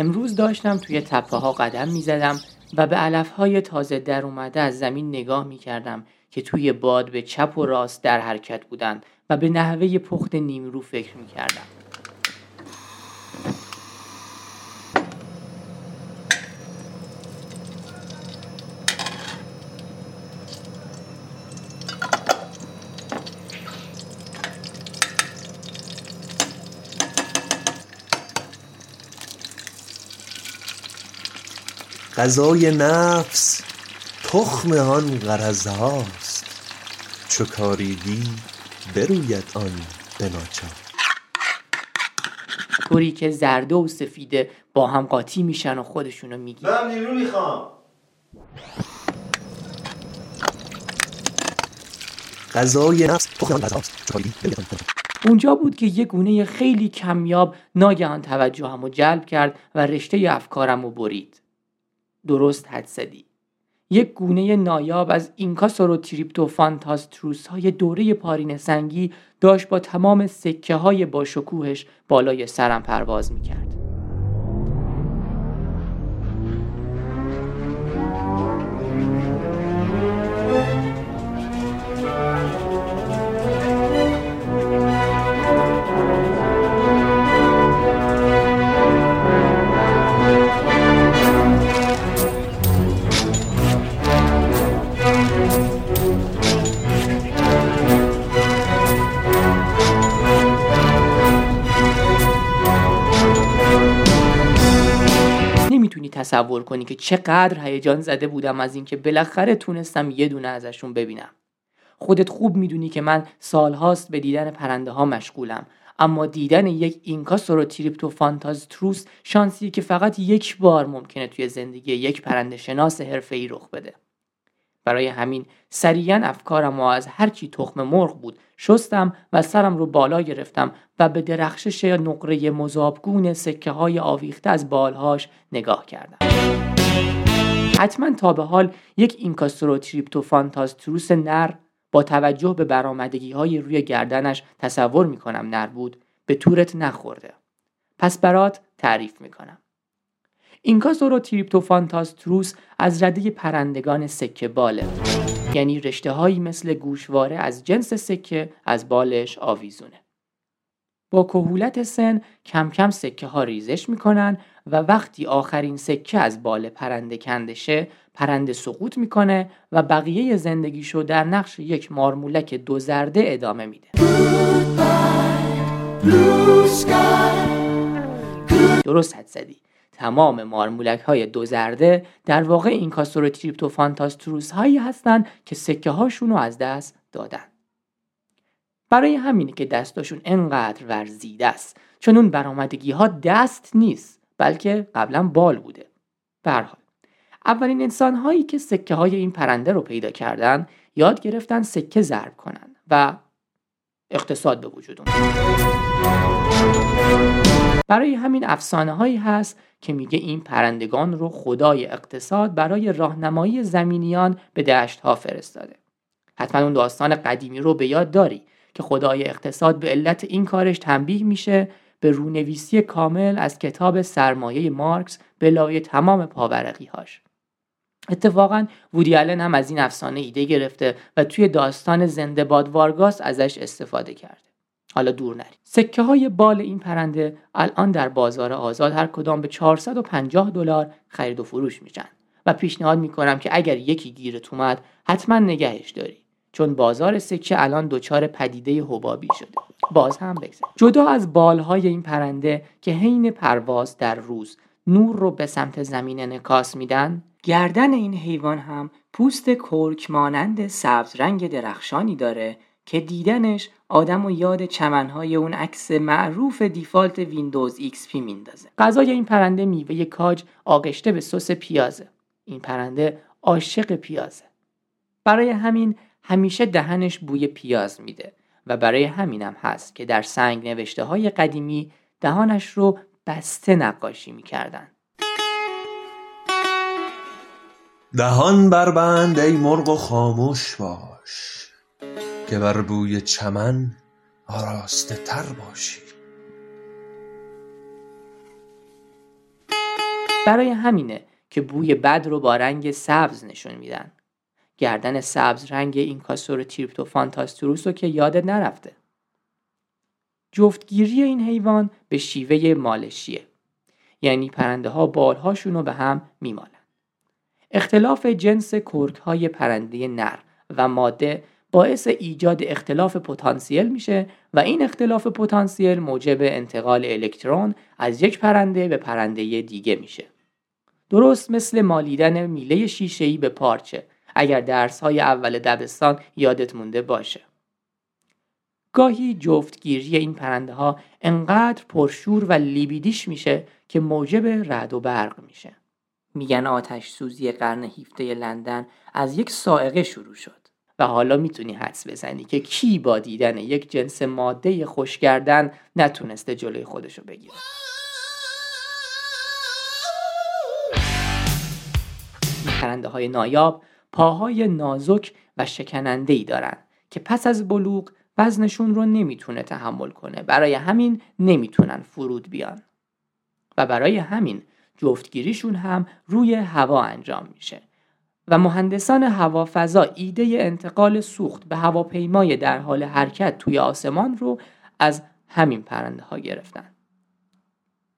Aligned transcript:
امروز 0.00 0.36
داشتم 0.36 0.76
توی 0.76 1.00
تپه 1.00 1.36
ها 1.36 1.52
قدم 1.52 1.88
می 1.88 2.02
زدم 2.02 2.40
و 2.76 2.86
به 2.86 2.96
علف 2.96 3.30
های 3.30 3.60
تازه 3.60 3.98
در 3.98 4.24
اومده 4.24 4.60
از 4.60 4.78
زمین 4.78 5.08
نگاه 5.08 5.46
می 5.46 5.58
کردم 5.58 6.06
که 6.30 6.42
توی 6.42 6.72
باد 6.72 7.10
به 7.10 7.22
چپ 7.22 7.58
و 7.58 7.66
راست 7.66 8.02
در 8.02 8.20
حرکت 8.20 8.64
بودند 8.64 9.06
و 9.30 9.36
به 9.36 9.48
نحوه 9.48 9.98
پخت 9.98 10.34
نیمرو 10.34 10.80
فکر 10.80 11.16
می 11.16 11.26
کردم. 11.26 11.79
غذای 32.16 32.70
نفس 32.70 33.62
تخم 34.24 34.72
آن 34.72 35.18
غرضهاست. 35.18 36.44
چو 37.28 37.44
کاریدی 37.44 38.22
بروید 38.94 39.44
آن 39.54 39.80
به 40.18 40.24
ناچار. 40.24 40.70
طوری 42.88 43.12
که 43.12 43.30
زرده 43.30 43.74
و 43.74 43.88
سفیده 43.88 44.50
با 44.74 44.86
هم 44.86 45.06
قاطی 45.06 45.42
میشن 45.42 45.78
و 45.78 45.82
خودشونو 45.82 46.38
میگی 46.38 46.66
من 46.66 46.88
نیرو 46.88 47.14
می‌خوام. 47.14 47.68
غذای 52.54 53.06
نفس 53.06 53.26
تخم 53.26 53.54
آن 53.54 53.60
غرضهاست. 53.60 53.92
چو 53.96 54.12
کاریدی 54.12 54.34
بروید 54.42 54.58
آن 54.58 54.66
به 54.70 54.76
ناچار. 54.76 54.88
اونجا 55.24 55.54
بود 55.54 55.76
که 55.76 55.86
یه 55.86 56.04
گونه 56.04 56.44
خیلی 56.44 56.88
کمیاب 56.88 57.54
ناگهان 57.74 58.22
توجهمو 58.22 58.88
جلب 58.88 59.26
کرد 59.26 59.58
و 59.74 59.86
رشته 59.86 60.26
افکارمو 60.30 60.90
برید. 60.90 61.40
درست 62.26 62.68
حد 62.68 62.86
زدی 62.86 63.24
یک 63.90 64.12
گونه 64.12 64.56
نایاب 64.56 65.10
از 65.10 65.32
اینکاسور 65.36 65.90
و 65.90 65.96
تریپتوفانتاستروس 65.96 67.46
های 67.46 67.70
دوره 67.70 68.14
پارین 68.14 68.56
سنگی 68.56 69.12
داشت 69.40 69.68
با 69.68 69.78
تمام 69.78 70.26
سکه 70.26 70.74
های 70.74 71.06
با 71.06 71.24
شکوهش 71.24 71.86
بالای 72.08 72.46
سرم 72.46 72.82
پرواز 72.82 73.32
می‌کرد. 73.32 73.79
تصور 106.30 106.62
کنی 106.62 106.84
که 106.84 106.94
چقدر 106.94 107.64
هیجان 107.64 108.00
زده 108.00 108.26
بودم 108.26 108.60
از 108.60 108.74
اینکه 108.74 108.96
بالاخره 108.96 109.54
تونستم 109.54 110.10
یه 110.10 110.28
دونه 110.28 110.48
ازشون 110.48 110.94
ببینم. 110.94 111.30
خودت 111.98 112.28
خوب 112.28 112.56
می‌دونی 112.56 112.88
که 112.88 113.00
من 113.00 113.26
سالهاست 113.38 114.10
به 114.10 114.20
دیدن 114.20 114.50
پرنده 114.50 114.90
ها 114.90 115.04
مشغولم 115.04 115.66
اما 115.98 116.26
دیدن 116.26 116.66
یک 116.66 117.00
اینکا 117.02 117.36
سوروتریپتوفانتاز 117.36 118.68
تروس 118.68 119.06
شانسی 119.24 119.70
که 119.70 119.80
فقط 119.80 120.18
یک 120.18 120.58
بار 120.58 120.86
ممکنه 120.86 121.26
توی 121.26 121.48
زندگی 121.48 121.92
یک 121.92 122.22
پرنده 122.22 122.56
شناس 122.56 123.00
حرفه‌ای 123.00 123.48
رخ 123.48 123.70
بده. 123.70 123.94
برای 124.90 125.06
همین 125.06 125.46
سریعا 125.68 126.20
افکارم 126.24 126.80
و 126.80 126.82
از 126.82 127.06
هرچی 127.06 127.48
تخم 127.48 127.82
مرغ 127.82 128.20
بود 128.20 128.38
شستم 128.56 129.12
و 129.32 129.42
سرم 129.42 129.76
رو 129.76 129.86
بالا 129.86 130.20
گرفتم 130.20 130.72
و 130.98 131.08
به 131.08 131.22
درخشش 131.22 131.84
نقره 131.84 132.50
مذابگون 132.50 133.32
سکه 133.32 133.70
های 133.70 133.98
آویخته 133.98 134.50
از 134.50 134.68
بالهاش 134.68 135.28
نگاه 135.52 135.86
کردم. 135.86 136.16
حتما 137.78 138.10
تا 138.10 138.32
به 138.32 138.42
حال 138.42 138.72
یک 138.96 139.16
اینکاستروتریپتوفانتاستروس 139.18 141.12
نر 141.12 141.50
با 141.92 142.02
توجه 142.02 142.54
به 142.54 142.64
برآمدگی 142.64 143.32
های 143.32 143.58
روی 143.58 143.82
گردنش 143.82 144.42
تصور 144.58 145.06
می‌کنم 145.06 145.46
نر 145.50 145.66
بود 145.66 146.04
به 146.26 146.34
تورت 146.34 146.76
نخورده. 146.76 147.32
پس 147.98 148.18
برات 148.18 148.60
تعریف 148.78 149.20
می‌کنم. 149.20 149.58
اینکاسوروتریپتوفانتاستروس 150.62 152.54
از 152.78 153.02
رده 153.02 153.30
پرندگان 153.30 154.06
سکه 154.06 154.48
باله. 154.48 154.84
یعنی 155.54 155.80
رشته 155.80 156.10
هایی 156.10 156.38
مثل 156.40 156.74
گوشواره 156.74 157.36
از 157.36 157.64
جنس 157.64 157.94
سکه 157.94 158.52
از 158.64 158.88
بالش 158.88 159.38
آویزونه. 159.38 160.00
با 161.10 161.24
کهولت 161.24 161.82
سن 161.82 162.20
کم 162.46 162.70
کم 162.70 162.90
سکه 162.90 163.26
ها 163.26 163.44
ریزش 163.44 163.88
می‌کنن 163.88 164.38
و 164.66 164.76
وقتی 164.76 165.26
آخرین 165.26 165.76
سکه 165.76 166.18
از 166.18 166.42
بال 166.42 166.68
پرنده 166.68 167.18
کنده 167.18 167.54
شه 167.54 167.88
پرنده 168.14 168.52
سقوط 168.52 168.98
می‌کنه 168.98 169.50
و 169.72 169.82
بقیه 169.82 170.36
زندگیشو 170.36 171.02
در 171.02 171.24
نقش 171.24 171.58
یک 171.58 171.92
مارمولک 171.92 172.54
دو 172.54 172.78
زرده 172.78 173.22
ادامه 173.26 173.66
میده. 173.66 173.88
درست 178.84 179.16
حد 179.16 179.26
زدی. 179.26 179.56
تمام 180.00 180.42
مارمولک 180.42 181.00
های 181.00 181.26
دو 181.26 181.44
زرده 181.44 182.06
در 182.24 182.42
واقع 182.42 182.70
این 182.70 182.90
کاستروتریپتوفانتاستروس 182.90 184.50
هایی 184.50 184.78
هستن 184.78 185.24
که 185.44 185.54
سکه 185.54 185.90
هاشون 185.90 186.30
رو 186.30 186.36
از 186.36 186.58
دست 186.58 186.96
دادن. 187.12 187.44
برای 188.90 189.14
همینه 189.14 189.52
که 189.52 189.64
دستاشون 189.64 190.20
انقدر 190.24 190.86
ورزیده 190.86 191.46
است. 191.46 191.76
چون 191.98 192.16
اون 192.16 192.30
برآمدگی 192.30 192.90
ها 192.90 193.08
دست 193.08 193.70
نیست 193.76 194.20
بلکه 194.38 194.88
قبلا 194.94 195.22
بال 195.22 195.58
بوده. 195.58 195.86
به 196.42 196.64
اولین 197.46 197.82
انسان 197.82 198.14
هایی 198.14 198.42
که 198.42 198.58
سکه 198.58 198.94
های 198.94 199.16
این 199.16 199.30
پرنده 199.30 199.72
رو 199.72 199.80
پیدا 199.80 200.10
کردن 200.10 200.66
یاد 200.96 201.20
گرفتن 201.20 201.62
سکه 201.62 202.02
ضرب 202.02 202.36
کنن 202.36 202.76
و 202.90 203.16
اقتصاد 204.10 204.60
به 204.60 204.68
وجود 204.68 205.00
اومد. 205.00 206.49
برای 207.90 208.14
همین 208.14 208.44
افسانه 208.44 208.92
هایی 208.92 209.16
هست 209.16 209.58
که 209.80 209.92
میگه 209.92 210.18
این 210.18 210.40
پرندگان 210.40 211.12
رو 211.12 211.28
خدای 211.28 211.86
اقتصاد 211.86 212.54
برای 212.54 212.92
راهنمایی 212.92 213.62
زمینیان 213.62 214.38
به 214.54 214.62
دشت 214.62 215.00
ها 215.00 215.14
فرستاده. 215.14 215.76
حتما 216.34 216.62
اون 216.62 216.72
داستان 216.72 217.14
قدیمی 217.14 217.60
رو 217.60 217.74
به 217.74 217.86
یاد 217.86 218.10
داری 218.10 218.42
که 218.74 218.82
خدای 218.82 219.28
اقتصاد 219.28 219.78
به 219.78 219.88
علت 219.88 220.24
این 220.24 220.44
کارش 220.44 220.78
تنبیه 220.78 221.24
میشه 221.24 221.68
به 222.00 222.10
رونویسی 222.10 222.82
کامل 222.82 223.38
از 223.38 223.58
کتاب 223.58 224.02
سرمایه 224.02 224.70
مارکس 224.70 225.18
به 225.38 225.50
لای 225.50 225.80
تمام 225.80 226.26
پاورقی 226.26 226.86
هاش 226.86 227.22
اتفاقا 228.08 228.66
وودی 228.94 229.14
هم 229.14 229.54
از 229.54 229.70
این 229.70 229.78
افسانه 229.78 230.20
ایده 230.20 230.44
گرفته 230.44 230.96
و 231.16 231.24
توی 231.24 231.48
داستان 231.48 232.06
زنده 232.06 232.44
باد 232.44 232.68
وارگاس 232.68 233.20
ازش 233.20 233.58
استفاده 233.58 234.14
کرده. 234.14 234.49
حالا 234.94 235.10
دور 235.10 235.36
نریم. 235.36 235.58
سکه 235.64 236.02
های 236.02 236.28
بال 236.28 236.60
این 236.60 236.78
پرنده 236.78 237.36
الان 237.54 237.90
در 237.90 238.08
بازار 238.08 238.52
آزاد 238.52 238.92
هر 238.92 239.06
کدام 239.06 239.40
به 239.40 239.48
450 239.48 240.50
دلار 240.50 240.94
خرید 241.08 241.40
و 241.40 241.44
فروش 241.44 241.82
میشن 241.82 242.08
و 242.46 242.52
پیشنهاد 242.52 242.98
می‌کنم 242.98 243.38
که 243.38 243.50
اگر 243.52 243.76
یکی 243.76 244.10
گیرت 244.10 244.54
اومد 244.54 244.84
حتما 245.08 245.38
نگهش 245.38 245.90
داری. 245.90 246.16
چون 246.52 246.74
بازار 246.74 247.18
سکه 247.18 247.62
الان 247.62 247.86
دچار 247.86 248.26
پدیده 248.26 248.82
حبابی 248.82 249.28
شده. 249.38 249.48
باز 249.90 250.18
هم 250.18 250.34
بگذار 250.34 250.70
جدا 250.76 251.08
از 251.08 251.32
بالهای 251.32 251.88
این 251.88 252.02
پرنده 252.02 252.64
که 252.80 252.92
حین 252.92 253.30
پرواز 253.30 253.98
در 253.98 254.14
روز 254.14 254.56
نور 254.86 255.16
رو 255.16 255.30
به 255.30 255.46
سمت 255.46 255.82
زمین 255.82 256.20
انعکاس 256.20 256.76
میدن 256.76 257.22
گردن 257.42 257.92
این 257.92 258.14
حیوان 258.14 258.58
هم 258.58 258.90
پوست 259.12 259.50
کرک 259.50 260.10
مانند 260.10 260.66
سبز 260.66 261.16
رنگ 261.16 261.48
درخشانی 261.48 262.16
داره 262.16 262.56
که 262.90 263.00
دیدنش 263.00 263.68
آدم 263.88 264.26
و 264.26 264.30
یاد 264.30 264.64
چمنهای 264.64 265.36
اون 265.36 265.54
عکس 265.54 265.90
معروف 265.90 266.62
default 266.62 267.18
Windows 267.18 267.78
XP 267.78 268.20
میندازه. 268.20 268.68
غذای 268.78 269.10
این 269.10 269.24
پرنده 269.24 269.64
میوه 269.64 270.04
کاج 270.04 270.42
آغشته 270.64 271.12
به 271.12 271.20
سس 271.20 271.50
پیازه. 271.50 272.08
این 272.44 272.60
پرنده 272.60 273.22
عاشق 273.42 273.92
پیازه. 273.92 274.44
برای 275.24 275.50
همین 275.50 275.96
همیشه 276.22 276.66
دهنش 276.66 277.18
بوی 277.18 277.46
پیاز 277.46 278.00
میده 278.00 278.32
و 278.66 278.76
برای 278.76 279.04
همینم 279.04 279.56
هست 279.60 279.94
که 279.94 280.04
در 280.04 280.22
سنگ 280.22 280.68
نوشته 280.68 281.04
های 281.04 281.30
قدیمی 281.30 281.92
دهانش 282.20 282.66
رو 282.66 282.98
بسته 283.26 283.76
نقاشی 283.76 284.32
می‌کردن. 284.32 284.88
دهان 288.16 288.70
بربند 288.70 289.38
ای 289.38 289.52
مرغ 289.56 289.88
و 289.88 289.96
خاموش 289.96 290.76
باش. 290.76 291.69
که 292.50 292.58
بر 292.58 292.80
بوی 292.80 293.20
چمن 293.20 293.96
آراسته 294.46 295.14
تر 295.14 295.42
باشی. 295.42 296.00
برای 300.46 300.70
همینه 300.70 301.24
که 301.50 301.60
بوی 301.60 301.94
بد 301.94 302.26
رو 302.26 302.40
با 302.40 302.56
رنگ 302.56 302.90
سبز 302.90 303.44
نشون 303.44 303.74
میدن. 303.74 304.12
گردن 304.78 305.20
سبز 305.20 305.72
رنگ 305.72 305.98
این 305.98 306.20
کاسور 306.20 306.62
تریپتو 306.62 307.04
فانتاستروس 307.04 307.86
رو 307.86 307.92
که 307.92 308.06
یادت 308.06 308.44
نرفته. 308.44 308.92
جفتگیری 310.52 311.22
این 311.22 311.40
حیوان 311.40 311.90
به 312.08 312.18
شیوه 312.18 312.74
مالشیه. 312.74 313.46
یعنی 314.22 314.50
پرنده 314.50 314.88
ها 314.88 315.06
بالهاشون 315.06 315.74
رو 315.74 315.82
به 315.82 315.92
هم 315.92 316.30
میمالن. 316.40 316.70
اختلاف 317.70 318.26
جنس 318.26 318.74
کرک 318.74 319.16
های 319.16 319.48
پرنده 319.48 320.08
نر 320.08 320.38
و 320.76 320.88
ماده 320.88 321.44
باعث 321.72 322.06
ایجاد 322.06 322.62
اختلاف 322.62 323.16
پتانسیل 323.16 323.88
میشه 323.88 324.26
و 324.54 324.60
این 324.60 324.82
اختلاف 324.82 325.26
پتانسیل 325.26 325.98
موجب 325.98 326.38
انتقال 326.40 327.04
الکترون 327.04 327.74
از 327.98 328.22
یک 328.22 328.38
پرنده 328.38 328.88
به 328.88 328.96
پرنده 328.96 329.62
دیگه 329.62 329.96
میشه. 329.96 330.26
درست 331.10 331.50
مثل 331.50 331.82
مالیدن 331.82 332.46
میله 332.46 332.86
شیشه‌ای 332.86 333.38
به 333.38 333.48
پارچه 333.48 334.06
اگر 334.34 334.60
درس 334.60 335.00
های 335.00 335.20
اول 335.20 335.58
دبستان 335.58 336.20
یادت 336.36 336.74
مونده 336.74 337.02
باشه. 337.02 337.40
گاهی 338.92 339.34
جفتگیری 339.34 340.16
این 340.16 340.34
پرنده 340.34 340.72
ها 340.72 341.00
انقدر 341.22 341.84
پرشور 341.88 342.44
و 342.44 342.52
لیبیدیش 342.52 343.28
میشه 343.28 343.64
که 343.88 344.00
موجب 344.00 344.72
رد 344.72 344.92
و 344.92 345.00
برق 345.00 345.42
میشه. 345.42 345.76
میگن 346.34 346.66
آتش 346.66 347.10
سوزی 347.10 347.52
قرن 347.52 347.84
17 347.84 348.34
لندن 348.34 348.86
از 349.14 349.38
یک 349.38 349.50
سائقه 349.50 350.02
شروع 350.02 350.34
شد. 350.34 350.59
و 351.00 351.06
حالا 351.06 351.36
می‌تونی 351.36 351.72
حدس 351.72 352.06
بزنی 352.06 352.44
که 352.44 352.60
کی 352.60 352.98
با 352.98 353.18
دیدن 353.18 353.58
یک 353.58 353.90
جنس 353.90 354.22
ماده 354.22 354.86
خوشگردن 354.86 355.72
نتونسته 355.96 356.54
جلوی 356.54 356.84
خودشو 356.84 357.22
بگیره. 357.24 357.54
پرنده 362.80 363.08
های 363.08 363.28
نایاب 363.28 363.82
پاهای 364.12 364.68
نازک 364.68 365.32
و 365.56 365.66
شکننده 365.66 366.32
ای 366.32 366.44
دارن 366.44 366.76
که 367.10 367.20
پس 367.20 367.46
از 367.46 367.68
بلوغ 367.68 368.10
وزنشون 368.38 368.94
رو 368.94 369.04
نمی‌تونه 369.04 369.62
تحمل 369.62 370.10
کنه. 370.10 370.42
برای 370.42 370.74
همین 370.74 371.22
نمی‌تونن 371.38 372.02
فرود 372.02 372.50
بیان. 372.50 372.82
و 373.76 373.86
برای 373.86 374.16
همین 374.16 374.62
جفتگیریشون 374.96 375.74
هم 375.74 376.06
روی 376.26 376.54
هوا 376.54 377.02
انجام 377.02 377.48
میشه. 377.54 377.89
و 378.48 378.58
مهندسان 378.58 379.22
هوافضا 379.22 380.02
ایده 380.02 380.46
انتقال 380.50 381.20
سوخت 381.20 381.64
به 381.64 381.76
هواپیمای 381.76 382.56
در 382.56 382.78
حال 382.78 383.02
حرکت 383.02 383.58
توی 383.58 383.78
آسمان 383.78 384.36
رو 384.36 384.58
از 384.98 385.22
همین 385.48 385.82
پرنده 385.82 386.22
ها 386.22 386.38
گرفتن. 386.38 386.90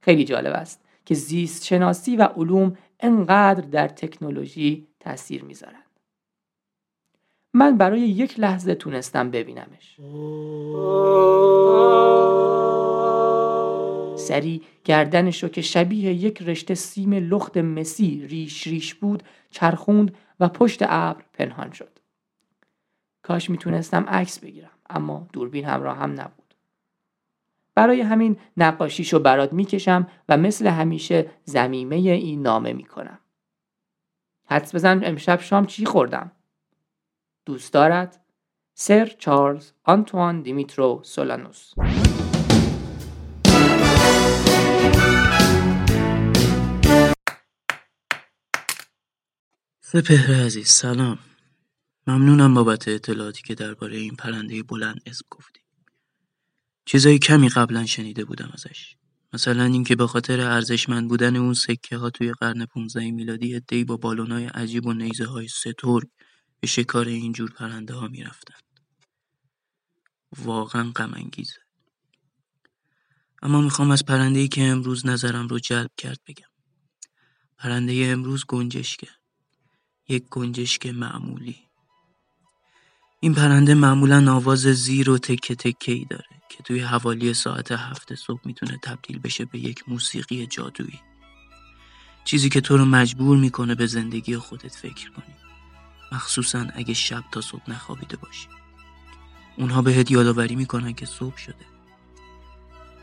خیلی 0.01 0.25
جالب 0.25 0.53
است 0.53 0.85
که 1.05 1.15
زیست 1.15 1.65
شناسی 1.65 2.17
و 2.17 2.23
علوم 2.23 2.77
انقدر 3.01 3.61
در 3.61 3.89
تکنولوژی 3.89 4.89
تاثیر 5.01 5.45
می‌ذارند. 5.45 5.83
من 7.55 7.77
برای 7.77 8.01
یک 8.01 8.41
لحظه 8.41 8.75
تونستم 8.75 9.31
ببینمش. 9.31 9.97
سری 14.27 14.63
گردنش 14.85 15.43
رو 15.43 15.49
که 15.49 15.63
شبیه 15.63 16.13
یک 16.13 16.43
رشته 16.43 16.75
سیم 16.75 17.13
لخت 17.13 17.57
مسی 17.57 18.27
ریش 18.27 18.67
ریش 18.67 18.95
بود 18.95 19.23
چرخوند 19.51 20.17
و 20.41 20.49
پشت 20.49 20.83
ابر 20.83 21.25
پنهان 21.33 21.73
شد. 21.73 21.99
کاش 23.23 23.51
می‌تونستم 23.51 24.05
عکس 24.09 24.39
بگیرم 24.39 24.71
اما 24.91 25.27
دوربین 25.33 25.65
همراه 25.65 25.99
هم 25.99 26.21
نبود. 26.21 26.55
برای 27.75 28.01
همین 28.01 28.37
نقاشیشو 28.57 29.19
برات 29.19 29.53
می‌کشم 29.53 30.07
و 30.29 30.37
مثل 30.37 30.67
همیشه 30.67 31.31
زمیمه 31.45 31.97
این 31.97 32.43
نامه 32.43 32.73
می‌کنم. 32.73 33.19
حدس 34.45 34.75
بزن 34.75 35.01
امشب 35.05 35.41
شام 35.41 35.67
چی 35.67 35.87
خوردم؟ 35.87 36.33
دوست 37.45 37.73
دارد؟ 37.73 38.25
سر 38.75 39.07
چارلز 39.07 39.73
آنتوان 39.85 40.43
دیمیترو 40.43 41.01
سولانوس 41.03 41.73
سپهر 49.81 50.45
عزیز 50.45 50.69
سلام. 50.69 51.19
ممنونم 52.07 52.55
بابت 52.55 52.89
اطلاعاتی 52.89 53.43
که 53.43 53.55
درباره 53.55 53.97
این 53.97 54.17
پرنده 54.17 54.63
بلند 54.63 55.01
اسم 55.07 55.25
گفتی. 55.31 55.61
چیزای 56.85 57.19
کمی 57.19 57.49
قبلا 57.49 57.87
شنیده 57.87 58.25
بودم 58.25 58.51
ازش. 58.55 58.97
مثلا 59.33 59.65
اینکه 59.65 59.97
به 59.97 60.07
خاطر 60.07 60.41
ارزشمند 60.41 61.09
بودن 61.09 61.37
اون 61.37 61.55
سکه 61.55 61.97
ها 61.97 62.11
توی 62.11 62.33
قرن 62.33 62.67
15 62.67 63.11
میلادی 63.11 63.55
ادهی 63.55 63.85
با 63.85 63.97
بالونای 63.97 64.45
عجیب 64.45 64.87
و 64.87 64.93
نیزه 64.93 65.27
های 65.27 65.49
سترگ 65.49 66.09
به 66.61 66.67
شکار 66.67 67.09
اینجور 67.09 67.51
پرنده 67.51 67.95
ها 67.95 68.09
می‌رفتن 68.09 68.61
واقعا 70.39 70.93
غم 70.97 71.15
انگیزه 71.15 71.61
اما 73.43 73.61
می‌خوام 73.61 73.91
از 73.91 74.05
پرنده 74.05 74.41
ای 74.41 74.49
که 74.49 74.63
امروز 74.63 75.07
نظرم 75.07 75.49
رو 75.49 75.59
جلب 75.59 75.91
کرد 75.97 76.21
بگم. 76.27 76.47
پرنده 77.59 78.07
امروز 78.07 78.45
گنجشکه. 78.49 79.09
یک 80.09 80.25
گنجشک 80.31 80.87
معمولی. 80.87 81.57
این 83.21 83.35
پرنده 83.35 83.75
معمولا 83.75 84.33
آواز 84.35 84.59
زیر 84.59 85.11
و 85.11 85.19
تکه 85.19 85.55
تکه 85.55 85.93
ای 85.93 86.07
داره 86.11 86.25
که 86.49 86.63
توی 86.63 86.81
حوالی 86.81 87.35
ساعت 87.35 87.73
هفت 87.73 88.15
صبح 88.15 88.41
می‌تونه 88.45 88.79
تبدیل 88.83 89.19
بشه 89.19 89.45
به 89.45 89.59
یک 89.59 89.89
موسیقی 89.89 90.47
جادویی. 90.47 91.01
چیزی 92.25 92.49
که 92.49 92.61
تو 92.61 92.77
رو 92.77 92.85
مجبور 92.85 93.37
می‌کنه 93.37 93.75
به 93.75 93.87
زندگی 93.87 94.37
خودت 94.37 94.75
فکر 94.75 95.11
کنی. 95.11 95.35
مخصوصا 96.13 96.67
اگه 96.75 96.95
شب 96.95 97.25
تا 97.33 97.41
صبح 97.41 97.71
نخوابیده 97.71 98.17
باشی. 98.17 98.49
اونها 99.57 99.83
بهت 99.83 100.11
یادآوری 100.11 100.57
می‌کنن 100.57 100.93
که 100.93 101.07
صبح 101.07 101.37
شده. 101.37 101.72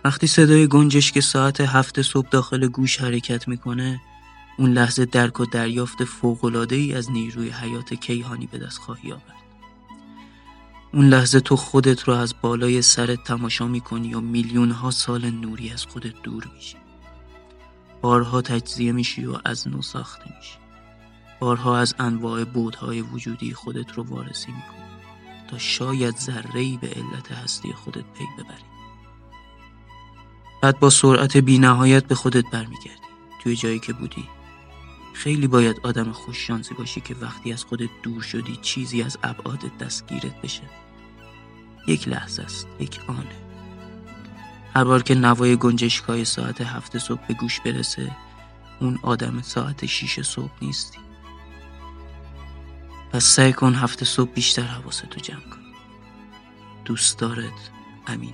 وقتی 0.03 0.27
صدای 0.27 0.67
گنجش 0.67 1.11
که 1.11 1.21
ساعت 1.21 1.61
هفت 1.61 2.01
صبح 2.01 2.29
داخل 2.29 2.67
گوش 2.67 3.01
حرکت 3.01 3.47
می‌کنه 3.47 4.01
اون 4.57 4.73
لحظه 4.73 5.05
درک 5.05 5.39
و 5.39 5.45
دریافت 5.45 6.03
فوقلاده 6.03 6.75
ای 6.75 6.93
از 6.93 7.11
نیروی 7.11 7.49
حیات 7.49 7.93
کیهانی 7.93 8.47
به 8.47 8.57
دست 8.57 8.77
خواهی 8.77 9.11
آورد. 9.11 9.35
اون 10.93 11.09
لحظه 11.09 11.39
تو 11.39 11.55
خودت 11.55 12.03
رو 12.03 12.13
از 12.13 12.33
بالای 12.41 12.81
سرت 12.81 13.23
تماشا 13.23 13.67
می‌کنی 13.67 14.13
و 14.13 14.19
میلیون 14.19 14.71
ها 14.71 14.91
سال 14.91 15.29
نوری 15.29 15.69
از 15.69 15.85
خودت 15.85 16.21
دور 16.23 16.49
میشی. 16.55 16.77
بارها 18.01 18.41
تجزیه 18.41 18.91
میشی 18.91 19.25
و 19.25 19.37
از 19.45 19.67
نو 19.67 19.81
ساخته 19.81 20.23
میشی. 20.37 20.57
بارها 21.39 21.77
از 21.77 21.95
انواع 21.99 22.43
بودهای 22.43 23.01
وجودی 23.01 23.53
خودت 23.53 23.91
رو 23.91 24.03
وارسی 24.03 24.51
می‌کنی 24.51 24.89
تا 25.47 25.57
شاید 25.57 26.17
ذره 26.17 26.77
به 26.81 26.87
علت 26.87 27.31
هستی 27.31 27.73
خودت 27.73 28.05
پی 28.17 28.25
ببری. 28.37 28.68
بعد 30.61 30.79
با 30.79 30.89
سرعت 30.89 31.37
بی 31.37 31.59
نهایت 31.59 32.05
به 32.05 32.15
خودت 32.15 32.43
برمیگردی. 32.51 33.09
توی 33.43 33.55
جایی 33.55 33.79
که 33.79 33.93
بودی. 33.93 34.29
خیلی 35.13 35.47
باید 35.47 35.79
آدم 35.83 36.11
خوششانسی 36.11 36.73
باشی 36.73 37.01
که 37.01 37.15
وقتی 37.21 37.53
از 37.53 37.63
خودت 37.63 37.89
دور 38.03 38.21
شدی 38.21 38.59
چیزی 38.61 39.01
از 39.01 39.17
ابعادت 39.23 39.77
دستگیرت 39.77 40.41
بشه. 40.41 40.63
یک 41.87 42.07
لحظه 42.07 42.43
است 42.43 42.67
یک 42.79 42.99
آنه 43.07 43.49
هر 44.75 44.83
بار 44.83 45.03
که 45.03 45.15
نوای 45.15 45.55
گنجشکای 45.55 46.25
ساعت 46.25 46.61
هفت 46.61 46.97
صبح 46.97 47.27
به 47.27 47.33
گوش 47.33 47.59
برسه 47.59 48.11
اون 48.79 48.99
آدم 49.03 49.41
ساعت 49.41 49.85
شیش 49.85 50.19
صبح 50.19 50.51
نیستی. 50.61 50.99
پس 53.11 53.23
سعی 53.23 53.53
کن 53.53 53.75
هفته 53.75 54.05
صبح 54.05 54.31
بیشتر 54.31 54.63
حواستو 54.63 55.19
جمع 55.19 55.39
کن. 55.39 55.59
دوست 56.85 57.19
دارت. 57.19 57.71
امین. 58.07 58.33